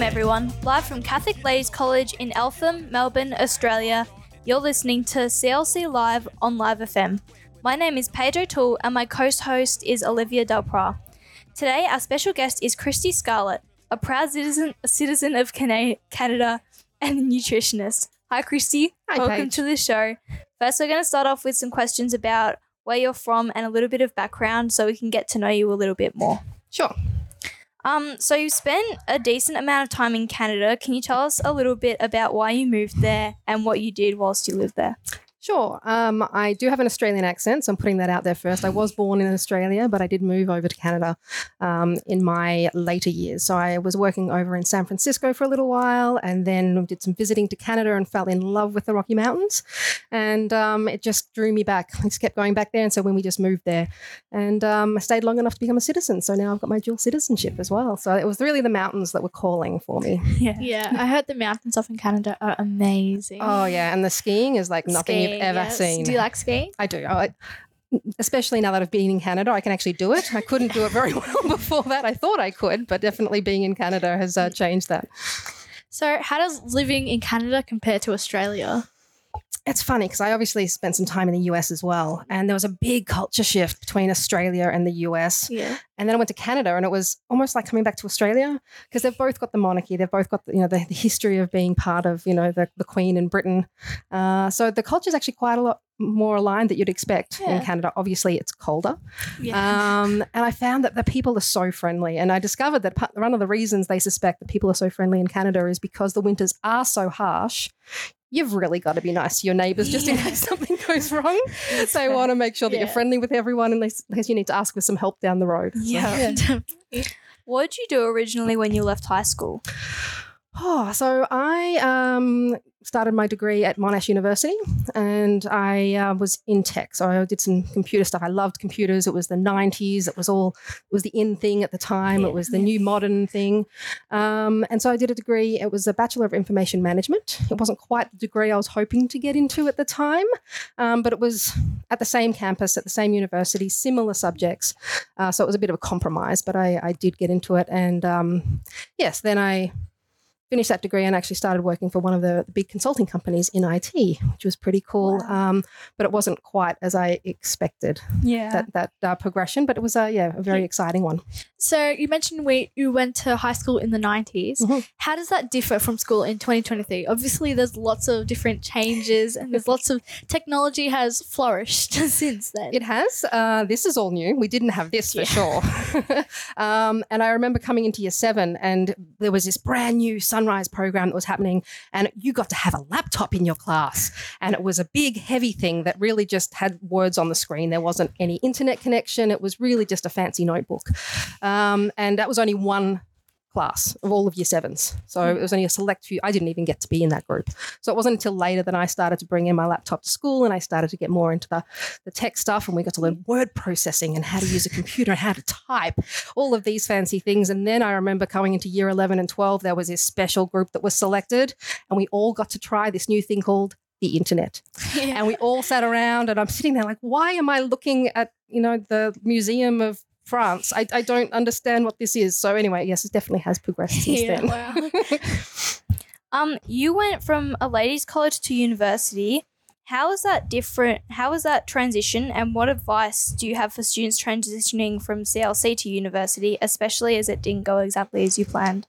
[0.00, 0.52] Welcome, everyone.
[0.62, 4.06] Live from Catholic Ladies College in Eltham, Melbourne, Australia,
[4.46, 7.20] you're listening to CLC Live on Live FM.
[7.62, 10.96] My name is Pedro Tool, and my co host is Olivia Delpra.
[11.54, 16.62] Today, our special guest is Kristie Scarlett, a proud citizen, a citizen of Canada
[17.02, 18.08] and a nutritionist.
[18.30, 18.92] Hi, Kristie.
[19.10, 19.54] Hi, Welcome Paige.
[19.56, 20.16] to the show.
[20.58, 23.68] First, we're going to start off with some questions about where you're from and a
[23.68, 26.40] little bit of background so we can get to know you a little bit more.
[26.70, 26.94] Sure.
[27.84, 30.76] Um, so you spent a decent amount of time in Canada.
[30.76, 33.92] Can you tell us a little bit about why you moved there and what you
[33.92, 34.96] did whilst you lived there?
[35.40, 35.80] Sure.
[35.84, 38.62] Um, I do have an Australian accent, so I'm putting that out there first.
[38.62, 41.16] I was born in Australia, but I did move over to Canada
[41.62, 43.44] um, in my later years.
[43.44, 47.02] So I was working over in San Francisco for a little while and then did
[47.02, 49.62] some visiting to Canada and fell in love with the Rocky Mountains.
[50.10, 51.88] And um, it just drew me back.
[51.98, 52.82] I just kept going back there.
[52.82, 53.88] And so when we just moved there,
[54.30, 56.20] and um, I stayed long enough to become a citizen.
[56.20, 57.96] So now I've got my dual citizenship as well.
[57.96, 60.20] So it was really the mountains that were calling for me.
[60.38, 60.58] Yeah.
[60.60, 63.40] Yeah, I heard the mountains off in Canada are amazing.
[63.40, 63.94] Oh, yeah.
[63.94, 65.78] And the skiing is like nothing you've ever yes.
[65.78, 66.04] seen.
[66.04, 66.72] Do you like skiing?
[66.78, 67.04] I do.
[67.04, 67.34] I,
[68.18, 70.34] especially now that I've been in Canada, I can actually do it.
[70.34, 72.04] I couldn't do it very well before that.
[72.04, 75.08] I thought I could, but definitely being in Canada has uh, changed that.
[75.88, 78.88] So, how does living in Canada compare to Australia?
[79.66, 82.54] It's funny because I obviously spent some time in the US as well, and there
[82.54, 85.48] was a big culture shift between Australia and the US.
[85.50, 85.76] Yeah.
[85.98, 88.60] And then I went to Canada, and it was almost like coming back to Australia
[88.88, 91.38] because they've both got the monarchy, they've both got the, you know the, the history
[91.38, 93.66] of being part of you know the, the Queen in Britain.
[94.10, 97.60] Uh, so the culture is actually quite a lot more aligned that you'd expect in
[97.60, 97.92] Canada.
[97.94, 98.98] Obviously, it's colder.
[99.40, 100.02] Yeah.
[100.02, 102.16] Um, and I found that the people are so friendly.
[102.16, 104.88] And I discovered that part- one of the reasons they suspect that people are so
[104.88, 107.68] friendly in Canada is because the winters are so harsh.
[108.30, 111.40] You've really got to be nice to your neighbours just in case something goes wrong.
[111.92, 114.54] they want to make sure that you're friendly with everyone in case you need to
[114.54, 115.74] ask for some help down the road.
[115.74, 116.60] So- Yeah.
[117.44, 119.62] What did you do originally when you left high school?
[120.56, 124.54] Oh, so I um, started my degree at Monash University
[124.94, 126.94] and I uh, was in tech.
[126.94, 128.22] So I did some computer stuff.
[128.22, 129.06] I loved computers.
[129.06, 130.08] It was the 90s.
[130.08, 132.22] It was all, it was the in thing at the time.
[132.22, 132.28] Yeah.
[132.28, 133.66] It was the new modern thing.
[134.10, 135.60] Um, and so I did a degree.
[135.60, 137.38] It was a Bachelor of Information Management.
[137.50, 140.26] It wasn't quite the degree I was hoping to get into at the time,
[140.78, 141.52] um, but it was
[141.90, 144.74] at the same campus, at the same university, similar subjects.
[145.18, 147.56] Uh, so it was a bit of a compromise, but I, I did get into
[147.56, 147.68] it.
[147.70, 148.62] And um,
[148.96, 149.72] yes, then I
[150.50, 153.62] finished that degree and actually started working for one of the big consulting companies in
[153.64, 153.92] IT,
[154.32, 155.18] which was pretty cool.
[155.18, 155.50] Wow.
[155.50, 155.64] Um,
[155.96, 158.50] but it wasn't quite as I expected Yeah.
[158.50, 159.64] that that uh, progression.
[159.66, 161.20] But it was a yeah a very exciting one.
[161.56, 164.60] so, you mentioned we you went to high school in the 90s.
[164.60, 164.86] Mhm.
[164.98, 167.06] How does that differ from school in 2023?
[167.06, 172.70] Obviously, there's lots of different changes and there's lots of technology has flourished since then.
[172.72, 173.24] It has.
[173.30, 174.36] Uh, this is all new.
[174.36, 175.24] We didn't have this for Yeah.
[175.36, 175.62] sure.
[176.56, 180.68] um, and I remember coming into year seven, and there was this brand new sunrise
[180.68, 181.62] program that was happening,
[181.92, 185.18] and you got to have a laptop in your class, and it was a big,
[185.18, 187.68] heavy thing that really just had words on the screen.
[187.70, 189.30] There wasn't any internet connection.
[189.30, 190.88] It was really just a fancy notebook,
[191.42, 193.02] um, and that was only one
[193.52, 194.96] class of all of year sevens.
[195.06, 195.38] So hmm.
[195.38, 196.20] it was only a select few.
[196.22, 197.50] I didn't even get to be in that group.
[197.80, 200.44] So it wasn't until later that I started to bring in my laptop to school
[200.44, 201.64] and I started to get more into the,
[202.04, 204.70] the tech stuff and we got to learn word processing and how to use a
[204.70, 205.94] computer and how to type,
[206.36, 207.50] all of these fancy things.
[207.50, 210.70] And then I remember coming into year 11 and 12, there was this special group
[210.72, 211.54] that was selected
[211.88, 214.62] and we all got to try this new thing called the internet.
[214.94, 215.04] Yeah.
[215.20, 218.32] And we all sat around and I'm sitting there like, why am I looking at,
[218.48, 220.72] you know, the Museum of France?
[220.72, 222.36] I, I don't understand what this is.
[222.36, 224.48] So anyway, yes, it definitely has progressed since Yeah, then.
[224.48, 224.74] wow.
[226.32, 229.42] Um, you went from a ladies' college to university.
[229.86, 231.02] How is that different?
[231.10, 232.30] How is that transition?
[232.30, 237.28] And what advice do you have for students transitioning from CLC to university, especially as
[237.28, 238.86] it didn't go exactly as you planned?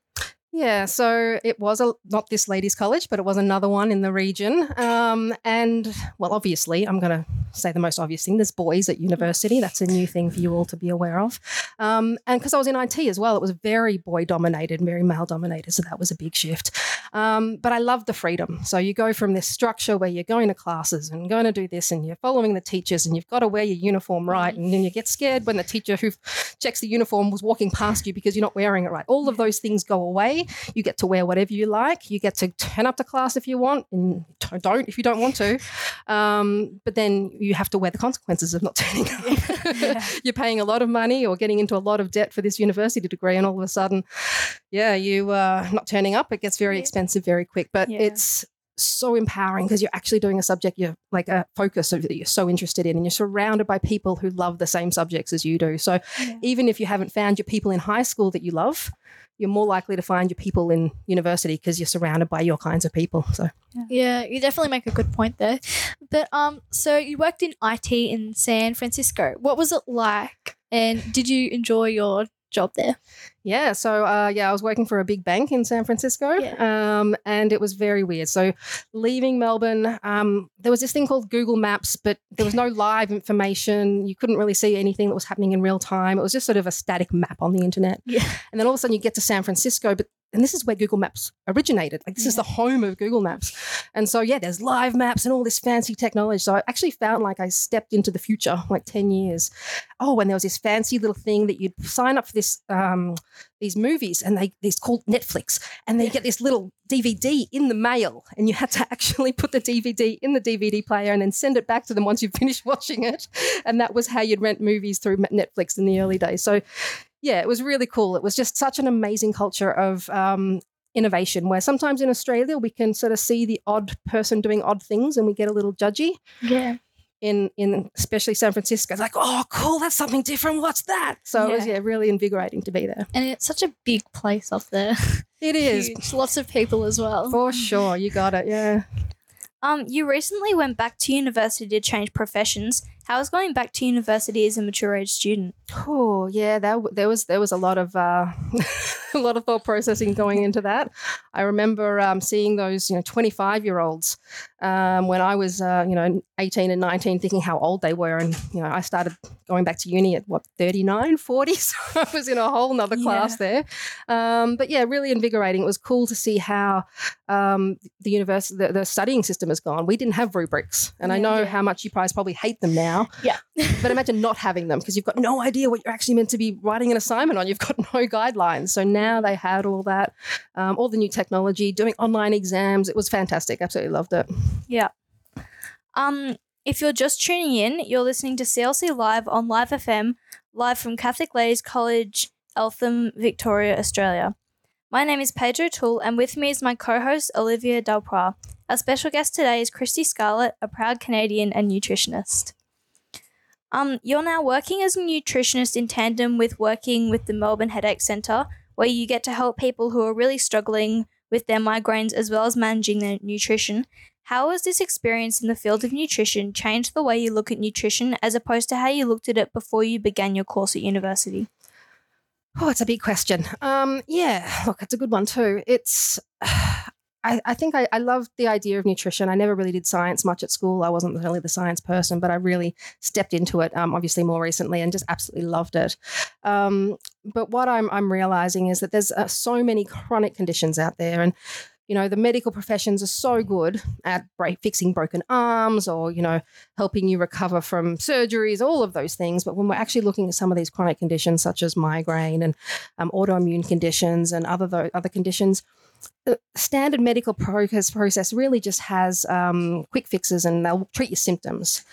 [0.54, 4.02] Yeah, so it was a, not this ladies' college, but it was another one in
[4.02, 4.68] the region.
[4.76, 9.00] Um, and well, obviously, I'm going to say the most obvious thing: there's boys at
[9.00, 9.62] university.
[9.62, 11.40] That's a new thing for you all to be aware of.
[11.80, 15.04] Um, and because I was in IT as well, it was very boy dominated, very
[15.04, 15.72] male dominated.
[15.72, 16.72] So that was a big shift.
[17.14, 18.60] Um, but I love the freedom.
[18.64, 21.70] So you go from this structure where you're going to classes and going to do
[21.70, 24.74] this, and you're following the teachers, and you've got to wear your uniform right, and
[24.74, 26.12] then you get scared when the teacher who
[26.60, 29.06] checks the uniform was walking past you because you're not wearing it right.
[29.08, 30.41] All of those things go away.
[30.76, 32.10] You get to wear whatever you like.
[32.10, 34.26] You get to turn up to class if you want, and
[34.62, 35.60] don't if you don't want to.
[36.08, 40.04] Um, but then you have to wear the consequences of not turning up.
[40.24, 42.60] you're paying a lot of money or getting into a lot of debt for this
[42.60, 44.04] university degree, and all of a sudden,
[44.72, 46.32] yeah, you uh, not turning up.
[46.32, 46.82] It gets very Yeah.
[46.82, 47.70] expensive very quick.
[47.74, 48.00] But Yeah.
[48.00, 48.46] it's
[48.84, 52.26] so empowering because you're actually doing a subject you're like a focus of that you're
[52.26, 55.58] so interested in and you're surrounded by people who love the same subjects as you
[55.58, 55.78] do.
[55.78, 56.38] So Yeah.
[56.42, 58.92] even if you haven't found your people in high school that you love,
[59.38, 62.86] you're more likely to find your people in university because you're surrounded by your kinds
[62.86, 63.24] of people.
[63.34, 63.50] So
[63.90, 65.60] Yeah, you definitely make a good point there.
[66.10, 69.36] But um, so you worked in IT in San Francisco.
[69.40, 70.58] What was it like?
[70.72, 72.98] And did you enjoy your job there?
[73.44, 76.28] Yeah, so uh, yeah, I was working for a big bank in San Francisco,
[76.60, 78.30] um, and it was very weird.
[78.30, 78.54] So,
[78.94, 83.12] leaving Melbourne, um, there was this thing called Google Maps, but there was no live
[83.12, 84.06] information.
[84.06, 86.20] You couldn't really see anything that was happening in real time.
[86.20, 88.02] It was just sort of a static map on the internet.
[88.06, 88.24] Yeah.
[88.52, 90.66] And then all of a sudden, you get to San Francisco, but and this is
[90.66, 92.02] where Google Maps originated.
[92.06, 93.56] Like this is the home of Google Maps,
[93.94, 96.40] and so yeah, there's live maps and all this fancy technology.
[96.40, 99.52] So I actually felt like I stepped into the future, like ten years.
[100.00, 102.62] Oh, and there was this fancy little thing that you'd sign up for this.
[102.70, 103.16] Um,
[103.62, 107.76] these movies and they these called Netflix and they get this little DVD in the
[107.76, 111.32] mail and you had to actually put the DVD in the DVD player and then
[111.32, 113.28] send it back to them once you finished watching it
[113.64, 116.60] and that was how you'd rent movies through Netflix in the early days so
[117.22, 120.60] yeah it was really cool it was just such an amazing culture of um,
[120.96, 124.82] innovation where sometimes in Australia we can sort of see the odd person doing odd
[124.84, 126.78] things and we get a little judgy Yeah.
[127.22, 131.48] in in especially San Francisco it's like oh cool that's something different what's that so
[131.50, 131.74] it was Yeah.
[131.76, 134.96] yeah really invigorating to be there And it's such a big place up there.
[135.42, 136.14] it is Huge.
[136.14, 137.30] Lots of people as well.
[137.32, 138.48] For sure, you got it.
[138.48, 138.84] Yeah.
[139.64, 142.82] Um, you recently went back to university to change professions.
[143.12, 145.54] How is going back to university as a mature age student?
[145.86, 146.60] Oh, yeah.
[146.60, 148.28] That there was there was a lot of uh,
[149.14, 150.90] a lot of thought processing going into that.
[151.34, 154.18] I remember um, seeing those you know twenty five year olds
[154.62, 158.18] um, when I was uh, you know eighteen and nineteen, thinking how old they were,
[158.18, 159.18] and you know I started
[159.50, 161.52] going back to uni at what 39, 40.
[161.62, 163.66] So I was in a whole nother class there.
[164.08, 165.64] Um, but yeah, really invigorating.
[165.64, 166.86] It was cool to see how
[167.28, 169.86] um, the university the, the studying system has gone.
[169.86, 171.46] We didn't have rubrics, and I know Yeah.
[171.46, 173.10] how much you guys probably hate them now.
[173.24, 173.38] Yeah.
[173.82, 176.38] but imagine not having them because you've got no idea what you're actually meant to
[176.38, 177.48] be writing an assignment on.
[177.48, 178.70] You've got no guidelines.
[178.70, 180.14] So now they had all that,
[180.56, 182.90] um, all the new technology, doing online exams.
[182.90, 183.62] It was fantastic.
[183.62, 184.30] Absolutely loved it.
[184.68, 184.90] Yeah.
[185.96, 190.16] Um, if you're just tuning in, you're listening to CLC Live on Live FM,
[190.54, 194.36] live from Catholic Ladies College, Eltham, Victoria, Australia.
[194.92, 198.36] My name is Pedro Toole, and with me is my co-host Olivia Delpra.
[198.70, 202.54] Our special guest today is Kristie Scarlett, a proud Canadian and nutritionist.
[203.72, 208.02] Um, you're now working as a nutritionist in tandem with working with the Melbourne Headache
[208.02, 212.30] Centre, where you get to help people who are really struggling with their migraines as
[212.30, 213.86] well as managing their nutrition.
[214.24, 217.60] How has this experience in the field of nutrition changed the way you look at
[217.60, 220.82] nutrition as opposed to how you looked at it before you began your course at
[220.82, 221.48] university?
[222.60, 223.46] Oh, it's a big question.
[223.62, 225.64] Um, yeah, look, it's a good one too.
[225.66, 226.20] It's,
[227.24, 229.30] I, I think I, I love the idea of nutrition.
[229.30, 230.84] I never really did science much at school.
[230.84, 234.42] I wasn't really the science person, but I really stepped into it, um, obviously more
[234.42, 235.98] recently, and just absolutely loved it.
[236.44, 240.98] Um, but what I'm, I'm realizing is that there's uh, so many chronic conditions out
[240.98, 241.34] there, and
[241.88, 246.22] you know the medical professions are so good at break, fixing broken arms or you
[246.22, 246.40] know
[246.78, 250.34] helping you recover from surgeries all of those things but when we're actually looking at
[250.34, 252.56] some of these chronic conditions such as migraine and
[252.98, 255.64] um, autoimmune conditions and other other conditions
[256.26, 261.18] the standard medical process process really just has um, quick fixes and they'll treat your
[261.18, 261.84] symptoms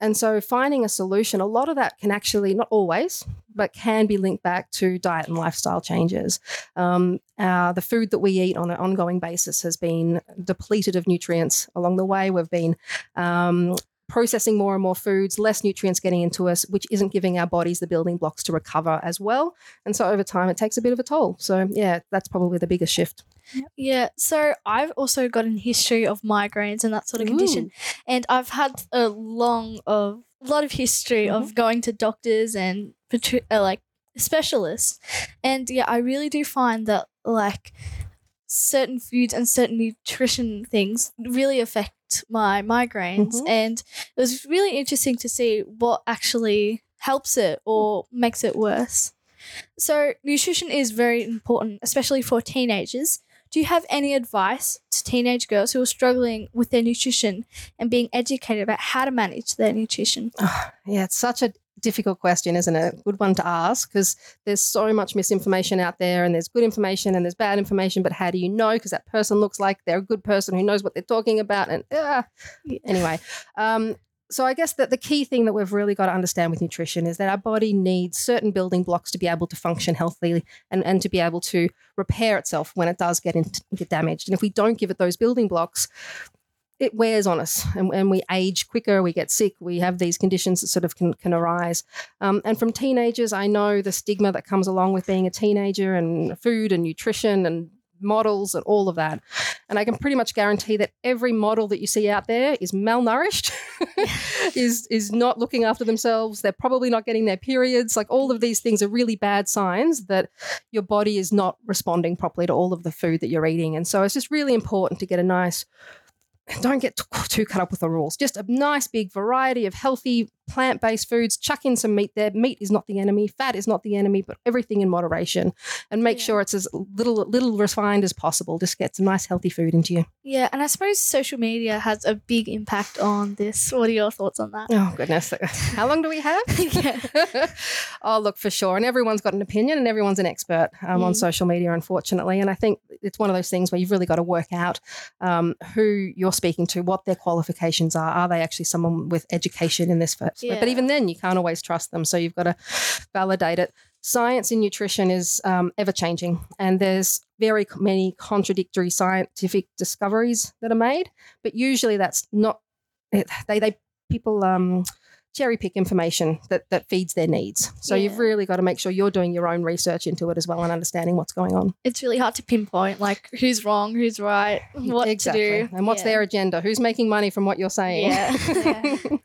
[0.00, 4.06] and so finding a solution a lot of that can actually not always but can
[4.06, 6.38] be linked back to diet and lifestyle changes
[6.76, 11.06] um, uh, the food that we eat on an ongoing basis has been depleted of
[11.06, 12.30] nutrients along the way.
[12.30, 12.76] We've been
[13.14, 13.76] um,
[14.08, 17.80] processing more and more foods, less nutrients getting into us, which isn't giving our bodies
[17.80, 19.54] the building blocks to recover as well.
[19.84, 21.36] And so over time, it takes a bit of a toll.
[21.38, 23.24] So, yeah, that's probably the biggest shift.
[23.76, 27.70] Yeah, so I've also got a history of migraines and that sort of condition,
[28.06, 32.92] and I've had a long of a lot of history of going to doctors and
[33.50, 33.80] uh, like
[34.16, 34.98] specialists,
[35.42, 37.72] and yeah, I really do find that like
[38.48, 43.48] certain foods and certain nutrition things really affect my migraines, Mhm.
[43.48, 43.82] and
[44.16, 49.12] it was really interesting to see what actually helps it or makes it worse.
[49.78, 53.20] So, nutrition is very important, especially for teenagers.
[53.50, 57.44] Do you have any advice to teenage girls who are struggling with their nutrition
[57.78, 60.32] and being educated about how to manage their nutrition?
[60.86, 63.02] Yeah, it's such a difficult question, isn't it?
[63.04, 67.14] Good one to ask because there's so much misinformation out there and there's good information
[67.14, 68.02] and there's bad information.
[68.02, 68.72] But how do you know?
[68.74, 71.68] Because that person looks like they're a good person who knows what they're talking about.
[71.68, 72.22] And uh,
[72.84, 73.18] anyway,
[73.56, 73.96] um,
[74.30, 77.06] so I guess that the key thing that we've really got to understand with nutrition
[77.06, 80.84] is that our body needs certain building blocks to be able to function healthily and,
[80.84, 83.44] and to be able to repair itself when it does get, in,
[83.74, 84.28] get damaged.
[84.28, 85.88] And if we don't give it those building blocks,
[86.80, 90.16] it wears on us and, and we age quicker, we get sick, we have these
[90.16, 91.82] conditions that sort of can, can arise.
[92.20, 95.94] Um, and from teenagers, I know the stigma that comes along with being a teenager
[95.94, 97.70] and food and nutrition and
[98.00, 99.22] models and all of that.
[99.68, 102.72] And I can pretty much guarantee that every model that you see out there is
[102.72, 103.52] malnourished,
[104.56, 106.40] is is not looking after themselves.
[106.40, 107.96] They're probably not getting their periods.
[107.96, 110.30] Like all of these things are really bad signs that
[110.70, 113.76] your body is not responding properly to all of the food that you're eating.
[113.76, 115.64] And so it's just really important to get a nice
[116.60, 118.16] don't get too cut up with the rules.
[118.16, 121.36] Just a nice big variety of healthy plant based foods.
[121.36, 122.30] Chuck in some meat there.
[122.32, 123.28] Meat is not the enemy.
[123.28, 125.52] Fat is not the enemy, but everything in moderation.
[125.90, 126.24] And make yeah.
[126.24, 128.58] sure it's as little little refined as possible.
[128.58, 130.04] Just get some nice healthy food into you.
[130.22, 133.72] Yeah, and I suppose social media has a big impact on this.
[133.72, 134.68] What are your thoughts on that?
[134.70, 136.42] Oh goodness, how long do we have?
[138.02, 138.76] oh look, for sure.
[138.76, 141.04] And everyone's got an opinion, and everyone's an expert um, mm.
[141.04, 142.40] on social media, unfortunately.
[142.40, 144.80] And I think it's one of those things where you've really got to work out
[145.20, 148.10] um, who you're speaking to, what their qualifications are.
[148.10, 150.58] Are they actually someone with education in this yeah.
[150.58, 152.04] But even then, you can't always trust them.
[152.04, 152.56] So you've got to
[153.12, 153.72] validate it.
[154.00, 160.70] Science in nutrition is um, ever changing, and there's very many contradictory scientific discoveries that
[160.70, 161.10] are made.
[161.42, 162.60] But usually, that's not
[163.12, 163.76] they they
[164.08, 164.84] people um,
[165.34, 167.72] cherry pick information that that feeds their needs.
[167.80, 168.02] So yeah.
[168.02, 170.62] you've really got to make sure you're doing your own research into it as well
[170.62, 171.74] and understanding what's going on.
[171.84, 175.42] It's really hard to pinpoint like who's wrong, who's right, what exactly.
[175.42, 176.08] to do, and what's yeah.
[176.08, 178.10] their agenda, who's making money from what you're saying.
[178.10, 178.36] Yeah.
[178.48, 179.16] yeah.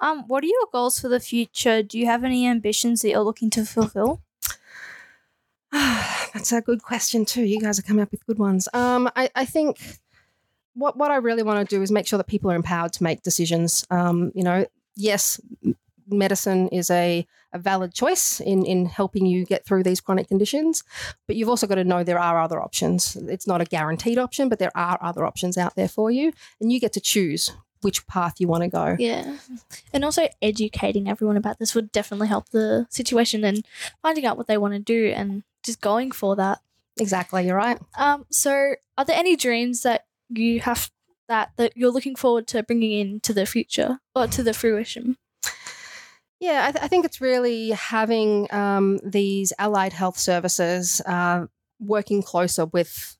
[0.00, 1.82] Um, what are your goals for the future?
[1.82, 4.22] Do you have any ambitions that you're looking to fulfill?
[5.72, 7.42] That's a good question too.
[7.42, 8.68] You guys are coming up with good ones.
[8.72, 9.98] Um, I, I think
[10.74, 13.02] what what I really want to do is make sure that people are empowered to
[13.02, 13.84] make decisions.
[13.90, 15.40] Um, you know, yes,
[16.06, 20.84] medicine is a, a valid choice in in helping you get through these chronic conditions,
[21.26, 23.16] but you've also got to know there are other options.
[23.16, 26.72] It's not a guaranteed option, but there are other options out there for you, and
[26.72, 27.50] you get to choose
[27.82, 28.96] which path you want to go.
[28.98, 29.36] Yeah.
[29.92, 33.66] And also educating everyone about this would definitely help the situation and
[34.02, 36.60] finding out what they want to do and just going for that.
[36.98, 37.78] Exactly, you're right.
[37.96, 40.90] Um so are there any dreams that you have
[41.28, 45.16] that that you're looking forward to bringing into the future or to the fruition?
[46.40, 51.46] Yeah, I, th- I think it's really having um, these allied health services uh,
[51.80, 53.17] working closer with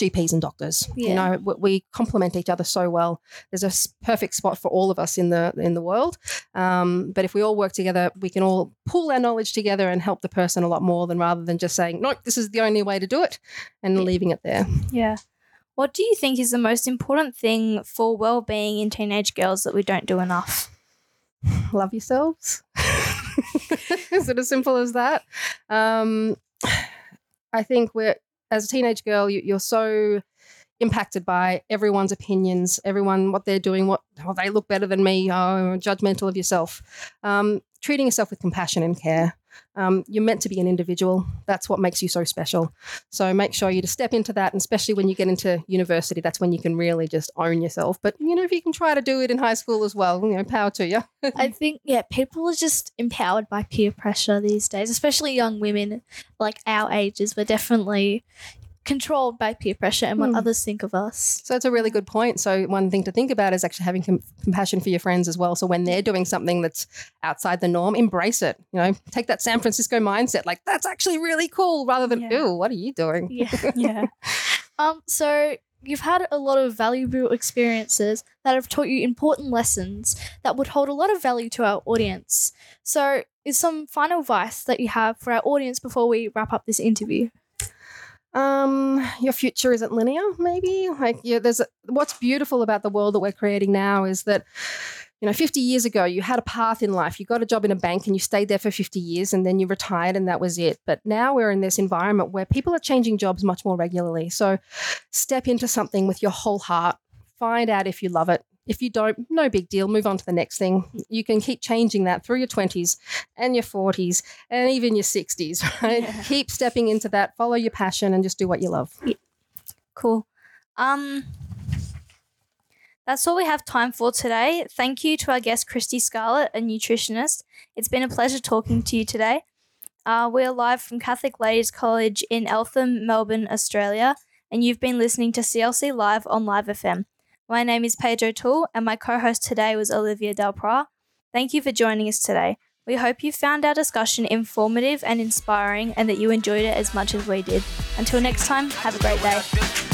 [0.00, 0.88] GPs and doctors.
[0.96, 1.08] Yeah.
[1.08, 3.20] You know, we complement each other so well.
[3.50, 6.18] There's a perfect spot for all of us in the in the world.
[6.54, 10.00] Um, but if we all work together, we can all pull our knowledge together and
[10.00, 12.60] help the person a lot more than rather than just saying, "No, this is the
[12.60, 13.38] only way to do it,"
[13.82, 14.02] and yeah.
[14.02, 14.66] leaving it there.
[14.90, 15.16] Yeah.
[15.74, 19.74] What do you think is the most important thing for well-being in teenage girls that
[19.74, 20.70] we don't do enough?
[21.72, 22.62] Love yourselves.
[24.12, 25.22] is it as simple as that?
[25.70, 26.36] Um,
[27.52, 28.16] I think we're
[28.50, 30.22] as a teenage girl, you, are so
[30.80, 35.30] impacted by everyone's opinions, everyone what they're doing, what oh, they look better than me,
[35.30, 36.82] oh, judgmental of yourself.
[37.22, 39.36] Um, treating yourself with compassion and care.
[39.76, 41.26] Um, you're meant to be an individual.
[41.46, 42.72] That's what makes you so special.
[43.10, 46.20] So make sure you to step into that, and especially when you get into university,
[46.20, 47.98] that's when you can really just own yourself.
[48.02, 50.20] But you know, if you can try to do it in high school as well,
[50.24, 51.02] you know, power to you.
[51.36, 56.02] I think yeah, people are just empowered by peer pressure these days, especially young women
[56.38, 57.36] like our ages.
[57.36, 58.24] We're definitely
[58.84, 60.36] controlled by peer pressure and what mm.
[60.36, 61.42] others think of us.
[61.44, 62.40] So it's a really good point.
[62.40, 65.36] So one thing to think about is actually having com- compassion for your friends as
[65.36, 65.54] well.
[65.54, 66.86] So when they're doing something that's
[67.22, 68.56] outside the norm, embrace it.
[68.72, 70.46] You know, take that San Francisco mindset.
[70.46, 72.34] Like that's actually really cool, rather than yeah.
[72.34, 74.06] "Ooh, what are you doing?" Yeah, yeah.
[74.78, 75.02] um.
[75.06, 80.56] So you've had a lot of valuable experiences that have taught you important lessons that
[80.56, 82.52] would hold a lot of value to our audience.
[82.82, 86.66] So, is some final advice that you have for our audience before we wrap up
[86.66, 87.30] this interview?
[88.32, 90.88] Um your future isn't linear maybe?
[90.98, 94.44] Like yeah there's a, what's beautiful about the world that we're creating now is that
[95.20, 97.18] you know 50 years ago you had a path in life.
[97.18, 99.44] You got a job in a bank and you stayed there for 50 years and
[99.44, 100.78] then you retired and that was it.
[100.86, 104.30] But now we're in this environment where people are changing jobs much more regularly.
[104.30, 104.58] So
[105.10, 106.96] step into something with your whole heart.
[107.38, 110.24] Find out if you love it if you don't, no big deal, move on to
[110.24, 110.84] the next thing.
[111.08, 112.96] You can keep changing that through your 20s
[113.36, 116.04] and your 40s and even your 60s, right?
[116.04, 116.22] Yeah.
[116.22, 118.92] Keep stepping into that, follow your passion and just do what you love.
[119.04, 119.14] Yeah.
[119.94, 120.24] Cool.
[120.76, 121.24] Um
[123.06, 124.64] that's all we have time for today.
[124.70, 127.42] Thank you to our guest, Kristie Scarlett, a nutritionist.
[127.74, 129.42] It's been a pleasure talking to you today.
[130.06, 134.14] Uh, we're live from Catholic Ladies College in Eltham, Melbourne, Australia,
[134.48, 137.06] and you've been listening to CLC Live on Live FM.
[137.50, 140.86] My name is Pedro Tool, and my co host today was Olivia Delpra.
[141.34, 142.58] Thank you for joining us today.
[142.86, 146.94] We hope you found our discussion informative and inspiring and that you enjoyed it as
[146.94, 147.64] much as we did.
[147.98, 149.89] Until next time, have a great day.